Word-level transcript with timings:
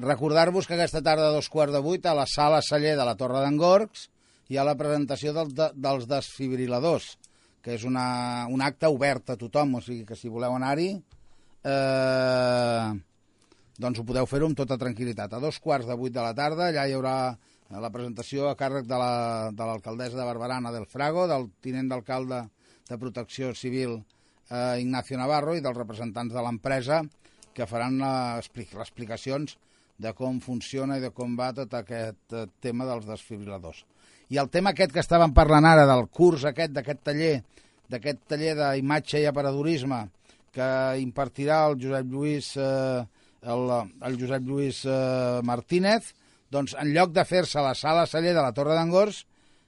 recordar-vos 0.00 0.66
que 0.66 0.76
aquesta 0.76 1.02
tarda 1.02 1.28
a 1.28 1.34
dos 1.34 1.48
quarts 1.50 1.74
de 1.74 1.82
vuit 1.82 2.04
a 2.06 2.14
la 2.14 2.26
sala 2.26 2.60
celler 2.62 2.94
de 2.96 3.04
la 3.06 3.16
Torre 3.18 3.42
d'en 3.42 3.58
Gorgs 3.58 4.06
hi 4.48 4.56
ha 4.56 4.64
la 4.64 4.76
presentació 4.78 5.34
del, 5.36 5.50
de, 5.52 5.68
dels 5.74 6.06
desfibriladors, 6.08 7.16
que 7.62 7.74
és 7.74 7.84
una, 7.84 8.46
un 8.48 8.62
acte 8.64 8.88
obert 8.88 9.34
a 9.34 9.36
tothom, 9.36 9.76
o 9.76 9.82
sigui 9.84 10.06
que 10.08 10.16
si 10.16 10.30
voleu 10.32 10.54
anar-hi, 10.56 10.88
eh, 11.68 12.88
doncs 13.78 14.00
ho 14.00 14.06
podeu 14.08 14.26
fer-ho 14.30 14.48
amb 14.48 14.56
tota 14.56 14.78
tranquil·litat. 14.80 15.34
A 15.34 15.42
dos 15.42 15.58
quarts 15.60 15.90
de 15.90 15.98
vuit 15.98 16.14
de 16.14 16.24
la 16.24 16.32
tarda 16.34 16.70
allà 16.70 16.86
hi 16.88 16.96
haurà 16.96 17.18
la 17.68 17.92
presentació 17.92 18.48
a 18.48 18.56
càrrec 18.56 18.88
de 18.88 18.96
l'alcaldessa 18.96 20.16
la, 20.16 20.22
de, 20.22 20.22
de 20.22 20.30
Barberana 20.30 20.72
del 20.72 20.88
Frago, 20.88 21.26
del 21.28 21.50
tinent 21.60 21.90
d'alcalde 21.92 22.46
de 22.88 22.96
Protecció 22.96 23.52
Civil 23.52 23.98
eh, 23.98 24.80
Ignacio 24.80 25.18
Navarro 25.20 25.58
i 25.58 25.60
dels 25.60 25.76
representants 25.76 26.32
de 26.32 26.44
l'empresa 26.44 27.02
que 27.52 27.66
faran 27.68 27.98
les 28.00 28.48
explicacions 28.48 29.58
de 29.98 30.12
com 30.14 30.38
funciona 30.40 30.98
i 30.98 31.02
de 31.02 31.10
com 31.14 31.34
va 31.38 31.50
tot 31.54 31.74
aquest 31.74 32.34
eh, 32.34 32.46
tema 32.62 32.86
dels 32.88 33.06
desfibriladors. 33.08 33.84
I 34.30 34.38
el 34.38 34.50
tema 34.52 34.74
aquest 34.74 34.92
que 34.94 35.02
estàvem 35.02 35.32
parlant 35.34 35.66
ara, 35.66 35.86
del 35.88 36.06
curs 36.12 36.44
aquest, 36.48 36.74
d'aquest 36.76 37.02
taller, 37.10 37.34
d'aquest 37.90 38.22
taller 38.30 38.54
d'imatge 38.58 39.22
i 39.22 39.28
aparadorisme 39.28 40.04
que 40.54 40.68
impartirà 41.02 41.64
el 41.68 41.78
Josep 41.82 42.12
Lluís, 42.12 42.52
eh, 42.56 43.02
el, 43.42 43.72
el 44.08 44.20
Josep 44.20 44.46
Lluís 44.46 44.84
eh, 44.86 45.40
Martínez, 45.44 46.12
doncs 46.50 46.74
en 46.80 46.92
lloc 46.94 47.12
de 47.16 47.24
fer-se 47.28 47.58
a 47.60 47.66
la 47.66 47.74
sala 47.76 48.06
celler 48.08 48.34
de 48.36 48.44
la 48.44 48.54
Torre 48.56 48.76
d'Angors, 48.78 49.24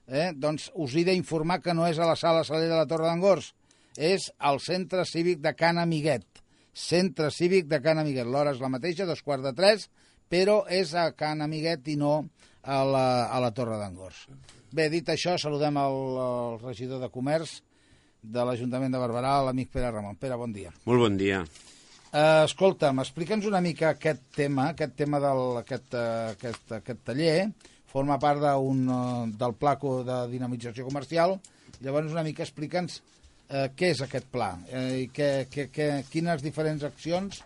eh, 0.09 0.30
doncs 0.35 0.71
us 0.74 0.95
he 0.97 1.05
d'informar 1.07 1.60
que 1.65 1.74
no 1.77 1.87
és 1.88 1.99
a 1.99 2.09
la 2.09 2.16
sala 2.19 2.45
celler 2.47 2.71
de 2.71 2.79
la 2.79 2.87
Torre 2.88 3.09
d'Angors, 3.09 3.52
és 3.97 4.30
al 4.38 4.60
Centre 4.62 5.05
Cívic 5.05 5.41
de 5.45 5.52
Can 5.59 5.79
Amiguet. 5.79 6.27
Centre 6.73 7.30
Cívic 7.35 7.66
de 7.69 7.80
Can 7.83 7.99
Amiguet. 7.99 8.27
L'hora 8.27 8.55
és 8.55 8.62
la 8.62 8.71
mateixa, 8.73 9.07
dos 9.07 9.23
quarts 9.27 9.45
de 9.45 9.52
tres, 9.57 9.88
però 10.30 10.62
és 10.70 10.95
a 10.95 11.11
Can 11.19 11.43
Amiguet 11.43 11.89
i 11.91 11.97
no 11.98 12.15
a 12.62 12.83
la, 12.87 13.07
a 13.33 13.41
la 13.43 13.51
Torre 13.57 13.80
d'Angors. 13.80 14.29
Bé, 14.71 14.87
dit 14.93 15.09
això, 15.10 15.35
saludem 15.41 15.80
el, 15.80 15.99
el 16.23 16.60
regidor 16.63 17.02
de 17.02 17.10
Comerç 17.10 17.59
de 18.23 18.45
l'Ajuntament 18.46 18.93
de 18.95 19.01
Barberà, 19.01 19.40
l'amic 19.46 19.73
Pere 19.73 19.90
Ramon. 19.90 20.18
Pere, 20.21 20.38
bon 20.38 20.52
dia. 20.55 20.71
Molt 20.87 21.02
bon 21.02 21.18
dia. 21.18 21.40
Uh, 22.10 22.45
escolta'm, 22.45 23.01
explica'ns 23.02 23.46
una 23.46 23.60
mica 23.63 23.93
aquest 23.95 24.23
tema, 24.35 24.71
aquest 24.73 24.96
tema 24.99 25.21
del 25.23 25.60
aquest, 25.60 25.95
uh, 25.95 26.33
aquest, 26.35 26.73
aquest 26.80 27.05
taller, 27.07 27.51
forma 27.90 28.18
part 28.23 28.43
un, 28.59 28.80
uh, 28.90 29.29
del 29.38 29.55
pla 29.59 29.77
de 29.79 30.16
dinamització 30.33 30.87
comercial, 30.87 31.37
llavors 31.80 32.10
una 32.10 32.24
mica 32.27 32.43
explica'ns 32.43 32.99
uh, 32.99 33.68
què 33.79 33.93
és 33.95 34.02
aquest 34.02 34.27
pla 34.30 34.57
uh, 34.59 34.88
i 34.99 35.07
que, 35.15 35.46
que, 35.51 35.68
que, 35.71 35.88
quines 36.10 36.43
diferents 36.43 36.83
accions 36.87 37.45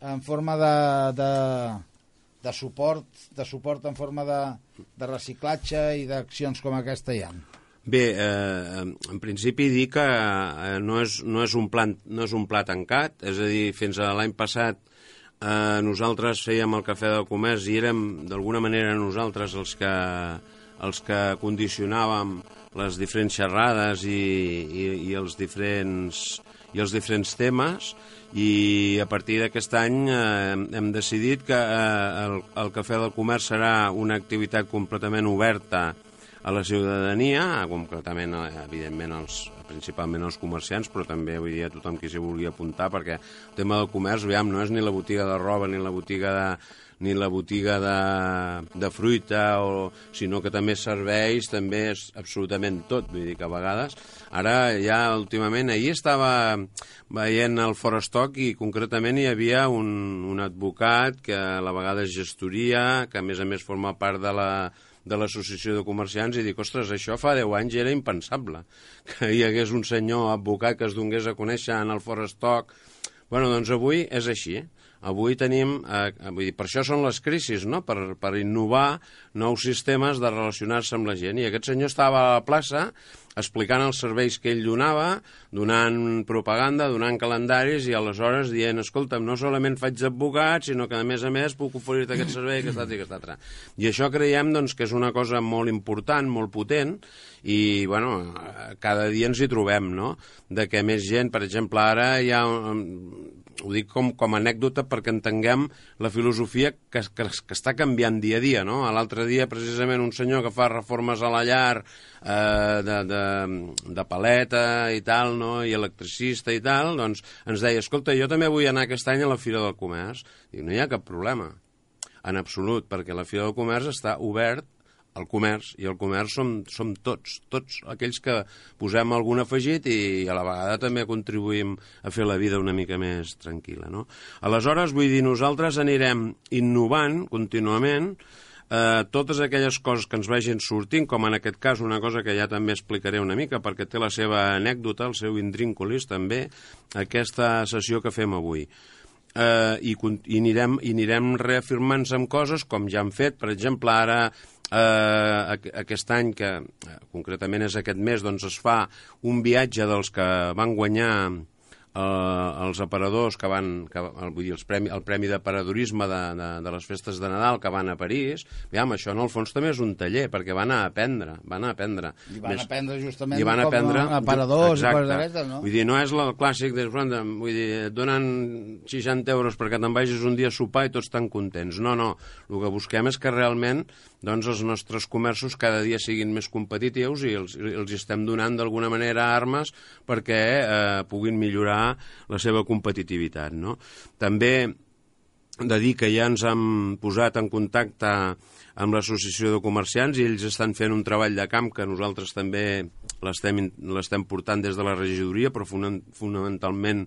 en 0.00 0.24
forma 0.24 0.56
de, 0.60 0.72
de, 1.20 1.30
de 2.46 2.54
suport, 2.54 3.26
de 3.36 3.44
suport 3.44 3.84
en 3.90 3.98
forma 3.98 4.24
de, 4.28 4.40
de 4.96 5.10
reciclatge 5.10 5.82
i 6.00 6.06
d'accions 6.08 6.62
com 6.62 6.78
aquesta 6.78 7.14
hi 7.14 7.24
ha. 7.26 7.32
Bé, 7.86 8.02
eh, 8.18 8.82
en 8.82 9.18
principi 9.22 9.68
dir 9.70 9.86
que 9.94 10.02
eh, 10.02 10.78
no, 10.82 10.98
és, 11.04 11.20
no, 11.22 11.44
és 11.46 11.54
un 11.54 11.68
plan, 11.70 11.94
no 12.06 12.26
és 12.26 12.34
un 12.34 12.48
pla 12.50 12.64
tancat, 12.66 13.20
és 13.22 13.38
a 13.38 13.46
dir, 13.46 13.70
fins 13.78 14.00
a 14.02 14.10
l'any 14.18 14.34
passat 14.34 14.80
eh, 15.38 15.78
nosaltres 15.86 16.42
fèiem 16.46 16.74
el 16.78 16.82
cafè 16.86 17.12
del 17.14 17.28
comerç 17.28 17.68
i 17.70 17.78
érem 17.78 18.02
d'alguna 18.30 18.62
manera 18.64 18.96
nosaltres 18.98 19.54
els 19.54 19.76
que, 19.78 19.94
els 20.86 21.02
que 21.06 21.20
condicionàvem 21.42 22.40
les 22.76 22.98
diferents 23.00 23.38
xerrades 23.38 24.02
i, 24.04 24.18
i, 24.66 24.88
i, 25.06 25.14
els, 25.16 25.38
diferents, 25.38 26.24
i 26.74 26.82
els 26.82 26.92
diferents 26.92 27.36
temes 27.38 27.94
i 28.36 28.98
a 29.00 29.06
partir 29.08 29.38
d'aquest 29.40 29.74
any 29.80 30.10
eh, 30.12 30.56
hem 30.76 30.90
decidit 30.92 31.46
que 31.48 31.56
eh, 31.56 32.24
el, 32.26 32.40
el 32.60 32.72
Cafè 32.74 32.98
del 33.00 33.14
Comerç 33.16 33.52
serà 33.54 33.70
una 33.96 34.18
activitat 34.20 34.68
completament 34.68 35.28
oberta 35.30 35.88
a 36.46 36.52
la 36.54 36.62
ciutadania, 36.62 37.66
concretament, 37.66 38.36
eh, 38.38 38.62
evidentment, 38.62 39.16
els, 39.18 39.40
principalment 39.66 40.28
els 40.28 40.38
comerciants, 40.38 40.86
però 40.92 41.02
també 41.02 41.40
vull 41.42 41.50
dir 41.50 41.64
a 41.66 41.72
tothom 41.74 41.98
qui 41.98 42.06
s'hi 42.06 42.22
vulgui 42.22 42.46
apuntar, 42.46 42.86
perquè 42.94 43.18
el 43.18 43.56
tema 43.58 43.80
del 43.80 43.90
comerç, 43.90 44.28
aviam, 44.28 44.52
no 44.54 44.62
és 44.62 44.70
ni 44.70 44.84
la 44.84 44.94
botiga 44.94 45.26
de 45.26 45.40
roba 45.42 45.66
ni 45.66 45.82
la 45.82 45.90
botiga 45.90 46.36
de, 46.36 46.46
ni 47.02 47.16
la 47.18 47.26
botiga 47.26 47.80
de, 47.82 48.78
de 48.78 48.92
fruita, 48.94 49.58
o, 49.66 49.90
sinó 50.14 50.38
que 50.40 50.54
també 50.54 50.78
serveis, 50.78 51.50
també 51.50 51.82
és 51.90 52.06
absolutament 52.14 52.84
tot. 52.86 53.10
Vull 53.10 53.26
dir 53.26 53.34
que 53.36 53.50
a 53.50 53.50
vegades, 53.50 53.98
ara 54.30 54.56
ja 54.78 55.02
últimament, 55.18 55.74
ahir 55.74 55.96
estava 55.98 56.30
veient 57.10 57.58
el 57.58 57.74
Forestock 57.74 58.38
i 58.38 58.52
concretament 58.54 59.18
hi 59.18 59.26
havia 59.34 59.66
un, 59.66 60.22
un 60.30 60.46
advocat 60.46 61.18
que 61.26 61.34
a 61.34 61.58
la 61.58 61.74
vegada 61.74 62.06
gestoria, 62.06 63.08
que 63.10 63.18
a 63.18 63.26
més 63.26 63.42
a 63.42 63.50
més 63.50 63.66
forma 63.66 63.98
part 63.98 64.22
de 64.22 64.30
la, 64.30 64.52
de 65.06 65.18
l'Associació 65.18 65.76
de 65.76 65.84
Comerciants 65.86 66.36
i 66.36 66.44
dic, 66.46 66.58
ostres, 66.58 66.90
això 66.90 67.16
fa 67.20 67.36
10 67.38 67.54
anys 67.60 67.78
era 67.82 67.94
impensable, 67.94 68.64
que 69.10 69.30
hi 69.32 69.44
hagués 69.46 69.74
un 69.76 69.86
senyor 69.86 70.32
advocat 70.34 70.80
que 70.80 70.88
es 70.90 70.98
donés 70.98 71.26
a 71.30 71.36
conèixer 71.38 71.78
en 71.78 71.94
el 71.94 72.02
Forestock. 72.02 72.74
Bueno, 73.30 73.50
doncs 73.50 73.70
avui 73.74 74.04
és 74.10 74.28
així. 74.30 74.60
Avui 75.02 75.36
tenim, 75.36 75.78
eh, 75.84 76.08
vull 76.30 76.48
dir, 76.48 76.56
per 76.56 76.66
això 76.66 76.84
són 76.86 77.04
les 77.04 77.20
crisis, 77.20 77.66
no? 77.66 77.82
per, 77.86 78.16
per 78.20 78.36
innovar 78.40 79.00
nous 79.34 79.62
sistemes 79.62 80.22
de 80.22 80.32
relacionar-se 80.32 80.96
amb 80.96 81.10
la 81.10 81.16
gent. 81.18 81.38
I 81.38 81.50
aquest 81.50 81.72
senyor 81.72 81.92
estava 81.92 82.22
a 82.22 82.34
la 82.38 82.44
plaça 82.46 82.90
explicant 83.36 83.82
els 83.84 83.98
serveis 84.00 84.38
que 84.40 84.48
ell 84.54 84.62
donava, 84.64 85.20
donant 85.54 86.24
propaganda, 86.28 86.88
donant 86.88 87.18
calendaris 87.20 87.84
i 87.90 87.94
aleshores 87.94 88.48
dient, 88.52 88.80
escolta'm, 88.80 89.26
no 89.28 89.36
solament 89.36 89.76
faig 89.80 90.00
advocat, 90.08 90.70
sinó 90.70 90.88
que 90.88 90.96
a 90.96 91.04
més 91.04 91.24
a 91.24 91.30
més 91.32 91.54
puc 91.58 91.76
oferir-te 91.76 92.16
aquest 92.16 92.32
servei, 92.38 92.62
aquest 92.62 92.80
altre 92.80 92.96
i 92.96 93.00
aquest 93.02 93.12
altre. 93.12 93.36
I 93.76 93.90
això 93.92 94.08
creiem 94.12 94.54
doncs, 94.56 94.72
que 94.72 94.88
és 94.88 94.96
una 94.96 95.12
cosa 95.12 95.42
molt 95.44 95.68
important, 95.72 96.30
molt 96.32 96.54
potent, 96.54 96.96
i 97.44 97.84
bueno, 97.86 98.32
cada 98.80 99.10
dia 99.12 99.28
ens 99.28 99.44
hi 99.44 99.50
trobem, 99.52 99.92
no? 99.94 100.14
De 100.48 100.64
que 100.72 100.80
més 100.82 101.04
gent, 101.04 101.28
per 101.30 101.44
exemple, 101.44 101.84
ara 101.84 102.14
hi 102.24 102.32
ha 102.32 102.40
ho 103.64 103.72
dic 103.72 103.88
com, 103.90 104.10
com 104.18 104.34
a 104.34 104.40
anècdota 104.40 104.84
perquè 104.88 105.12
entenguem 105.14 105.66
la 106.02 106.10
filosofia 106.12 106.72
que, 106.74 107.02
que, 107.02 107.26
que 107.28 107.56
està 107.56 107.74
canviant 107.78 108.20
dia 108.22 108.40
a 108.40 108.44
dia, 108.44 108.64
no? 108.68 108.82
L'altre 108.92 109.26
dia, 109.28 109.48
precisament, 109.50 110.02
un 110.02 110.12
senyor 110.16 110.44
que 110.44 110.52
fa 110.54 110.68
reformes 110.72 111.22
a 111.22 111.32
la 111.32 111.42
llar 111.46 111.80
eh, 111.80 112.82
de, 112.86 112.98
de, 113.08 113.24
de 113.98 114.06
paleta 114.08 114.64
i 114.94 115.02
tal, 115.06 115.36
no?, 115.40 115.52
i 115.64 115.74
electricista 115.76 116.54
i 116.54 116.62
tal, 116.64 116.94
doncs 117.00 117.24
ens 117.46 117.64
deia, 117.64 117.82
escolta, 117.84 118.16
jo 118.18 118.28
també 118.30 118.50
vull 118.52 118.68
anar 118.68 118.86
aquest 118.86 119.08
any 119.12 119.24
a 119.24 119.30
la 119.30 119.40
Fira 119.40 119.64
del 119.64 119.78
Comerç. 119.78 120.24
Dic, 120.52 120.64
no 120.66 120.74
hi 120.74 120.82
ha 120.82 120.90
cap 120.90 121.06
problema, 121.06 121.50
en 122.26 122.40
absolut, 122.40 122.88
perquè 122.90 123.14
la 123.16 123.26
Fira 123.28 123.46
del 123.46 123.56
Comerç 123.56 123.92
està 123.94 124.18
obert 124.22 124.66
el 125.16 125.26
comerç, 125.30 125.74
i 125.80 125.88
el 125.90 125.96
comerç 126.00 126.36
som, 126.38 126.52
som 126.70 126.94
tots, 126.94 127.40
tots 127.52 127.80
aquells 127.92 128.20
que 128.24 128.38
posem 128.80 129.14
algun 129.16 129.42
afegit 129.42 129.88
i 129.90 129.98
a 130.28 130.36
la 130.36 130.44
vegada 130.46 130.80
també 130.86 131.06
contribuïm 131.08 131.76
a 132.02 132.12
fer 132.14 132.26
la 132.28 132.38
vida 132.40 132.60
una 132.62 132.74
mica 132.76 132.98
més 133.00 133.36
tranquil·la. 133.42 133.90
No? 133.92 134.06
Aleshores, 134.46 134.94
vull 134.96 135.12
dir, 135.12 135.22
nosaltres 135.26 135.80
anirem 135.82 136.28
innovant 136.56 137.24
contínuament 137.30 138.12
eh, 138.70 139.04
totes 139.14 139.40
aquelles 139.40 139.78
coses 139.78 140.08
que 140.10 140.18
ens 140.20 140.28
vagin 140.30 140.60
sortint, 140.62 141.06
com 141.10 141.28
en 141.28 141.38
aquest 141.38 141.60
cas 141.62 141.84
una 141.84 142.00
cosa 142.02 142.24
que 142.26 142.36
ja 142.38 142.48
també 142.50 142.76
explicaré 142.76 143.22
una 143.22 143.38
mica, 143.38 143.62
perquè 143.62 143.88
té 143.88 144.02
la 144.02 144.10
seva 144.10 144.50
anècdota, 144.56 145.08
el 145.10 145.16
seu 145.18 145.40
intríncolis 145.40 146.08
també, 146.10 146.46
aquesta 146.94 147.64
sessió 147.70 148.02
que 148.04 148.14
fem 148.14 148.36
avui 148.36 148.66
eh, 149.36 149.78
i, 149.82 149.94
i, 149.94 150.38
anirem, 150.40 150.78
i 150.82 150.92
anirem 150.96 151.34
reafirmant-se 151.40 152.16
amb 152.18 152.30
coses 152.32 152.64
com 152.68 152.88
ja 152.92 153.02
han 153.04 153.12
fet, 153.14 153.38
per 153.40 153.52
exemple, 153.52 153.92
ara 153.92 154.30
eh, 154.70 155.58
aquest 155.82 156.14
any, 156.14 156.32
que 156.36 156.52
eh, 156.62 156.96
concretament 157.12 157.66
és 157.68 157.76
aquest 157.78 157.98
mes, 157.98 158.24
doncs 158.24 158.46
es 158.50 158.58
fa 158.62 158.84
un 159.26 159.42
viatge 159.46 159.86
dels 159.88 160.12
que 160.14 160.30
van 160.58 160.74
guanyar 160.78 161.12
eh, 161.96 162.64
els 162.66 162.80
aparadors 162.80 163.36
que 163.40 163.48
van, 163.50 163.70
que, 163.90 164.02
vull 164.02 164.44
dir, 164.44 164.54
els 164.56 164.64
premi, 164.68 164.90
el 164.92 165.02
Premi 165.06 165.30
d'Aparadorisme 165.30 166.08
de, 166.10 166.20
de, 166.38 166.48
de 166.64 166.72
les 166.74 166.88
festes 166.88 167.20
de 167.22 167.30
Nadal 167.30 167.60
que 167.62 167.72
van 167.72 167.90
a 167.92 167.96
París, 167.98 168.46
aviam, 168.68 168.94
això 168.96 169.14
en 169.14 169.22
el 169.24 169.30
fons 169.32 169.54
també 169.54 169.72
és 169.72 169.82
un 169.82 169.94
taller, 169.98 170.26
perquè 170.32 170.56
van 170.56 170.74
a 170.74 170.82
aprendre, 170.90 171.38
van 171.48 171.66
a 171.66 171.72
aprendre. 171.76 172.12
I 172.34 172.40
van 172.42 172.54
Més, 172.54 172.64
a 172.64 172.68
aprendre 172.68 172.98
justament 173.02 173.40
i 173.40 173.46
van 173.46 173.62
com 173.62 173.70
aprendre, 173.70 174.04
aparadors 174.20 174.82
i 174.82 174.88
coses 174.88 175.12
d'aquestes, 175.12 175.48
no? 175.50 175.60
Vull 175.64 175.78
dir, 175.78 175.86
no 175.88 176.00
és 176.00 176.14
el 176.16 176.34
clàssic 176.40 176.76
de, 176.76 176.88
vull 176.90 177.60
dir, 177.60 177.70
donen 177.94 178.28
60 178.90 179.36
euros 179.36 179.58
perquè 179.60 179.80
te'n 179.80 179.96
vagis 179.96 180.26
un 180.26 180.36
dia 180.38 180.52
a 180.52 180.54
sopar 180.54 180.86
i 180.88 180.94
tots 180.94 181.10
estan 181.10 181.30
contents. 181.32 181.80
No, 181.82 181.96
no, 181.98 182.14
el 182.50 182.60
que 182.62 182.72
busquem 182.74 183.12
és 183.12 183.20
que 183.20 183.32
realment 183.32 183.86
doncs, 184.26 184.48
els 184.50 184.62
nostres 184.66 185.06
comerços 185.10 185.56
cada 185.60 185.84
dia 185.86 186.00
siguin 186.02 186.32
més 186.34 186.50
competitius 186.52 187.22
i 187.28 187.36
els, 187.38 187.54
els 187.56 187.92
estem 187.94 188.26
donant 188.26 188.58
d'alguna 188.58 188.90
manera 188.92 189.30
armes 189.36 189.72
perquè 190.08 190.40
eh, 190.58 191.04
puguin 191.10 191.38
millorar 191.38 191.94
la 192.32 192.42
seva 192.42 192.64
competitivitat. 192.66 193.54
No? 193.54 193.78
També 194.18 194.56
de 195.56 195.78
dir 195.80 195.94
que 195.96 196.10
ja 196.12 196.26
ens 196.28 196.42
hem 196.44 196.96
posat 197.00 197.38
en 197.40 197.48
contacte 197.48 198.10
amb 198.76 198.92
l'Associació 198.92 199.54
de 199.54 199.62
Comerciants 199.64 200.18
i 200.20 200.26
ells 200.28 200.44
estan 200.50 200.74
fent 200.76 200.92
un 200.92 201.00
treball 201.04 201.38
de 201.38 201.46
camp 201.48 201.70
que 201.72 201.86
nosaltres 201.88 202.34
també 202.36 202.66
l'estem 203.24 204.26
portant 204.28 204.60
des 204.60 204.76
de 204.76 204.84
la 204.84 204.94
regidoria, 204.98 205.48
però 205.50 205.64
fonamentalment 205.64 207.06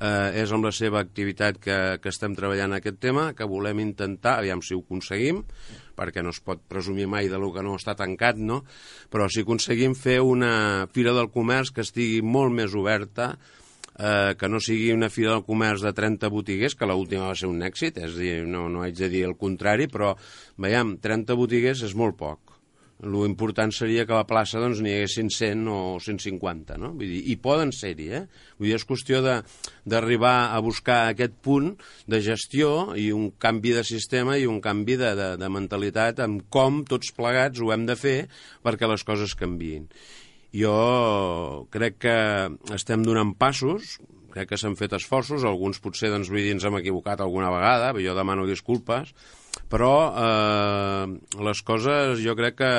eh, 0.00 0.40
és 0.42 0.52
amb 0.52 0.64
la 0.64 0.72
seva 0.72 1.02
activitat 1.04 1.60
que, 1.60 1.76
que 2.00 2.12
estem 2.12 2.34
treballant 2.38 2.72
aquest 2.76 3.00
tema, 3.04 3.30
que 3.36 3.48
volem 3.48 3.84
intentar, 3.84 4.38
aviam 4.38 4.64
si 4.64 4.74
ho 4.74 4.80
aconseguim, 4.80 5.44
perquè 6.00 6.24
no 6.24 6.32
es 6.32 6.40
pot 6.40 6.62
presumir 6.72 7.06
mai 7.12 7.28
de 7.28 7.38
lo 7.40 7.52
que 7.52 7.64
no 7.66 7.76
està 7.76 7.94
tancat, 7.98 8.40
no? 8.40 8.62
Però 9.12 9.28
si 9.28 9.44
aconseguim 9.44 9.94
fer 9.98 10.20
una 10.24 10.88
fira 10.94 11.12
del 11.16 11.28
comerç 11.32 11.74
que 11.76 11.84
estigui 11.84 12.22
molt 12.24 12.56
més 12.56 12.76
oberta, 12.78 13.34
eh, 14.00 14.32
que 14.40 14.48
no 14.48 14.60
sigui 14.64 14.94
una 14.96 15.12
fira 15.12 15.36
del 15.36 15.44
comerç 15.44 15.84
de 15.84 15.92
30 15.96 16.32
botiguers, 16.32 16.76
que 16.76 16.88
l'última 16.88 17.28
va 17.28 17.36
ser 17.36 17.50
un 17.52 17.60
èxit, 17.66 18.00
és 18.00 18.16
a 18.16 18.22
dir, 18.22 18.36
no, 18.48 18.68
no 18.72 18.86
haig 18.86 18.96
de 18.96 19.12
dir 19.12 19.26
el 19.28 19.36
contrari, 19.36 19.90
però, 19.92 20.14
veiem, 20.56 20.96
30 21.04 21.36
botiguers 21.36 21.84
és 21.84 21.96
molt 21.98 22.16
poc 22.20 22.49
lo 23.02 23.24
important 23.24 23.72
seria 23.72 24.04
que 24.04 24.12
a 24.12 24.20
la 24.20 24.28
plaça 24.28 24.60
doncs, 24.60 24.80
n'hi 24.84 24.92
haguessin 24.92 25.30
100 25.32 25.68
o 25.72 25.80
150, 26.02 26.76
no? 26.80 26.92
Vull 26.98 27.08
dir, 27.08 27.20
I 27.32 27.36
poden 27.40 27.72
ser-hi, 27.72 28.08
eh? 28.18 28.22
Vull 28.58 28.68
dir, 28.68 28.76
és 28.76 28.86
qüestió 28.88 29.22
d'arribar 29.24 30.52
a 30.52 30.60
buscar 30.64 31.00
aquest 31.08 31.38
punt 31.44 31.72
de 32.10 32.20
gestió 32.24 32.92
i 33.00 33.10
un 33.16 33.30
canvi 33.40 33.74
de 33.78 33.84
sistema 33.88 34.36
i 34.36 34.48
un 34.50 34.60
canvi 34.64 34.98
de, 35.00 35.14
de, 35.16 35.30
de 35.40 35.52
mentalitat 35.52 36.20
amb 36.24 36.44
com 36.52 36.82
tots 36.88 37.14
plegats 37.16 37.60
ho 37.60 37.72
hem 37.72 37.88
de 37.88 37.96
fer 37.96 38.18
perquè 38.64 38.88
les 38.90 39.04
coses 39.06 39.36
canviïn. 39.38 39.88
Jo 40.52 41.66
crec 41.70 42.00
que 42.02 42.16
estem 42.74 43.04
donant 43.06 43.36
passos, 43.38 43.96
crec 44.32 44.52
que 44.52 44.58
s'han 44.60 44.78
fet 44.78 44.94
esforços, 44.96 45.44
alguns 45.44 45.80
potser 45.82 46.10
doncs, 46.12 46.30
vull 46.32 46.42
dir, 46.42 46.54
ens 46.56 46.66
hem 46.66 46.78
equivocat 46.80 47.20
alguna 47.20 47.50
vegada, 47.52 47.92
jo 47.98 48.16
demano 48.16 48.46
disculpes, 48.48 49.12
però 49.70 49.92
eh, 50.10 51.06
les 51.46 51.62
coses 51.66 52.22
jo 52.22 52.34
crec 52.38 52.58
que 52.60 52.72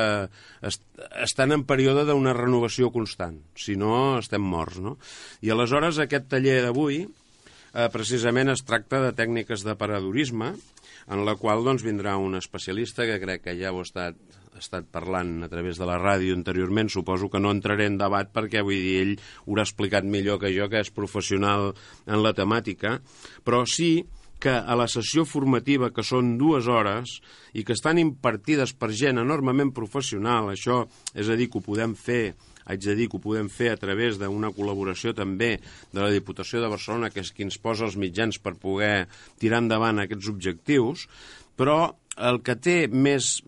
est 0.68 0.83
estan 1.24 1.51
en 1.56 1.63
període 1.68 2.06
d'una 2.07 2.36
renovació 2.38 2.92
constant, 2.94 3.39
si 3.57 3.75
no 3.80 4.19
estem 4.19 4.44
morts. 4.44 4.80
No? 4.83 4.98
I 5.42 5.51
aleshores 5.51 6.00
aquest 6.00 6.30
taller 6.31 6.59
d'avui 6.65 7.01
eh, 7.06 7.88
precisament 7.94 8.53
es 8.53 8.63
tracta 8.68 9.01
de 9.06 9.15
tècniques 9.18 9.65
de 9.68 9.75
paradorisme, 9.80 10.53
en 11.12 11.25
la 11.25 11.36
qual 11.39 11.65
doncs, 11.65 11.83
vindrà 11.83 12.18
un 12.21 12.38
especialista 12.38 13.07
que 13.09 13.19
crec 13.24 13.48
que 13.48 13.57
ja 13.59 13.74
ho 13.74 13.81
ha 13.81 13.88
estat, 13.88 14.19
estat 14.59 14.88
parlant 14.92 15.45
a 15.45 15.50
través 15.51 15.80
de 15.80 15.88
la 15.88 16.00
ràdio 16.01 16.36
anteriorment, 16.38 16.89
suposo 16.92 17.30
que 17.31 17.39
no 17.39 17.53
entraré 17.53 17.88
en 17.89 18.00
debat 18.01 18.31
perquè 18.33 18.63
vull 18.65 18.80
dir, 18.80 18.98
ell 19.01 19.13
ho 19.18 19.51
haurà 19.51 19.68
explicat 19.68 20.07
millor 20.07 20.42
que 20.42 20.51
jo, 20.56 20.69
que 20.71 20.81
és 20.83 20.92
professional 20.94 21.71
en 22.07 22.24
la 22.24 22.33
temàtica, 22.38 23.00
però 23.45 23.63
sí 23.65 24.03
que 24.42 24.53
a 24.57 24.74
la 24.74 24.88
sessió 24.89 25.21
formativa, 25.30 25.92
que 25.94 26.01
són 26.01 26.33
dues 26.39 26.65
hores, 26.65 27.19
i 27.53 27.62
que 27.63 27.75
estan 27.77 28.00
impartides 28.01 28.74
per 28.74 28.89
gent 28.89 29.21
enormement 29.21 29.69
professional, 29.69 30.50
això 30.50 30.88
és 31.13 31.30
a 31.30 31.38
dir, 31.38 31.51
que 31.51 31.62
ho 31.62 31.65
podem 31.65 31.94
fer 31.94 32.33
haig 32.65 32.81
de 32.83 32.95
dir 32.95 33.07
que 33.09 33.18
ho 33.18 33.24
podem 33.24 33.50
fer 33.51 33.71
a 33.74 33.80
través 33.80 34.19
d'una 34.21 34.51
col·laboració 34.56 35.15
també 35.18 35.56
de 35.92 36.00
la 36.00 36.12
Diputació 36.13 36.62
de 36.62 36.69
Barcelona, 36.71 37.09
que 37.09 37.24
és 37.24 37.31
qui 37.33 37.45
ens 37.48 37.57
posa 37.62 37.88
els 37.88 37.98
mitjans 38.00 38.39
per 38.42 38.56
poder 38.59 39.07
tirar 39.42 39.63
endavant 39.63 40.01
aquests 40.01 40.30
objectius, 40.31 41.07
però 41.57 41.95
el 42.18 42.42
que 42.45 42.56
té 42.59 42.77
més, 42.88 43.39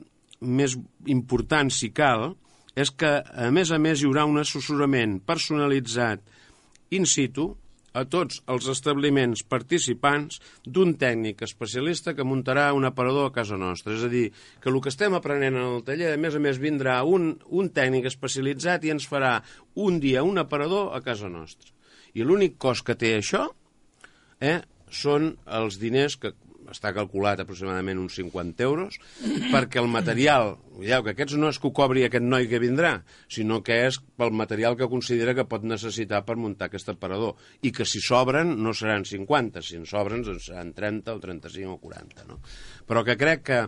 més 0.43 0.77
important, 1.07 1.71
si 1.73 1.89
cal, 1.95 2.33
és 2.75 2.91
que, 2.91 3.09
a 3.23 3.49
més 3.53 3.71
a 3.71 3.79
més, 3.81 4.01
hi 4.01 4.09
haurà 4.09 4.27
un 4.29 4.41
assessorament 4.41 5.19
personalitzat 5.25 6.23
in 6.93 7.05
situ, 7.09 7.53
a 7.93 8.03
tots 8.09 8.41
els 8.49 8.67
establiments 8.73 9.43
participants 9.45 10.39
d'un 10.65 10.95
tècnic 10.99 11.43
especialista 11.45 12.15
que 12.17 12.25
muntarà 12.25 12.71
un 12.73 12.87
aparador 12.89 13.29
a 13.29 13.33
casa 13.35 13.57
nostra. 13.57 13.93
És 13.93 14.05
a 14.05 14.09
dir, 14.09 14.25
que 14.61 14.71
el 14.71 14.79
que 14.81 14.89
estem 14.89 15.13
aprenent 15.13 15.55
en 15.55 15.67
el 15.75 15.83
taller, 15.85 16.13
a 16.13 16.21
més 16.21 16.35
a 16.35 16.41
més, 16.41 16.61
vindrà 16.61 16.99
un, 17.05 17.35
un 17.53 17.69
tècnic 17.69 18.09
especialitzat 18.09 18.85
i 18.85 18.93
ens 18.95 19.07
farà 19.09 19.35
un 19.75 20.01
dia 20.01 20.25
un 20.25 20.41
aparador 20.41 20.93
a 20.97 21.03
casa 21.05 21.29
nostra. 21.29 21.69
I 22.13 22.25
l'únic 22.25 22.57
cost 22.61 22.85
que 22.85 22.97
té 22.97 23.15
això 23.17 23.47
eh, 24.41 24.59
són 24.89 25.35
els 25.45 25.79
diners 25.81 26.17
que 26.17 26.33
està 26.73 26.91
calculat 26.95 27.39
aproximadament 27.39 28.01
uns 28.01 28.17
50 28.19 28.65
euros, 28.65 28.97
perquè 29.53 29.81
el 29.81 29.89
material, 29.91 30.55
veieu 30.79 31.05
que 31.05 31.13
aquests 31.13 31.37
no 31.39 31.51
és 31.53 31.59
que 31.61 31.69
ho 31.69 31.73
cobri 31.75 32.05
aquest 32.07 32.25
noi 32.25 32.49
que 32.51 32.61
vindrà, 32.61 32.95
sinó 33.31 33.61
que 33.65 33.77
és 33.87 33.99
pel 34.17 34.33
material 34.35 34.77
que 34.79 34.89
considera 34.91 35.35
que 35.37 35.47
pot 35.49 35.65
necessitar 35.67 36.23
per 36.27 36.37
muntar 36.39 36.67
aquest 36.69 36.91
aparador, 36.93 37.37
i 37.61 37.71
que 37.71 37.87
si 37.87 38.01
sobren 38.03 38.57
no 38.63 38.73
seran 38.77 39.05
50, 39.07 39.63
si 39.63 39.79
en 39.79 39.87
sobren 39.89 40.25
doncs 40.25 40.49
seran 40.49 40.73
30 40.75 41.15
o 41.15 41.23
35 41.23 41.77
o 41.77 41.79
40. 41.79 42.27
No? 42.29 42.41
Però 42.89 43.05
que 43.05 43.17
crec 43.19 43.47
que 43.47 43.63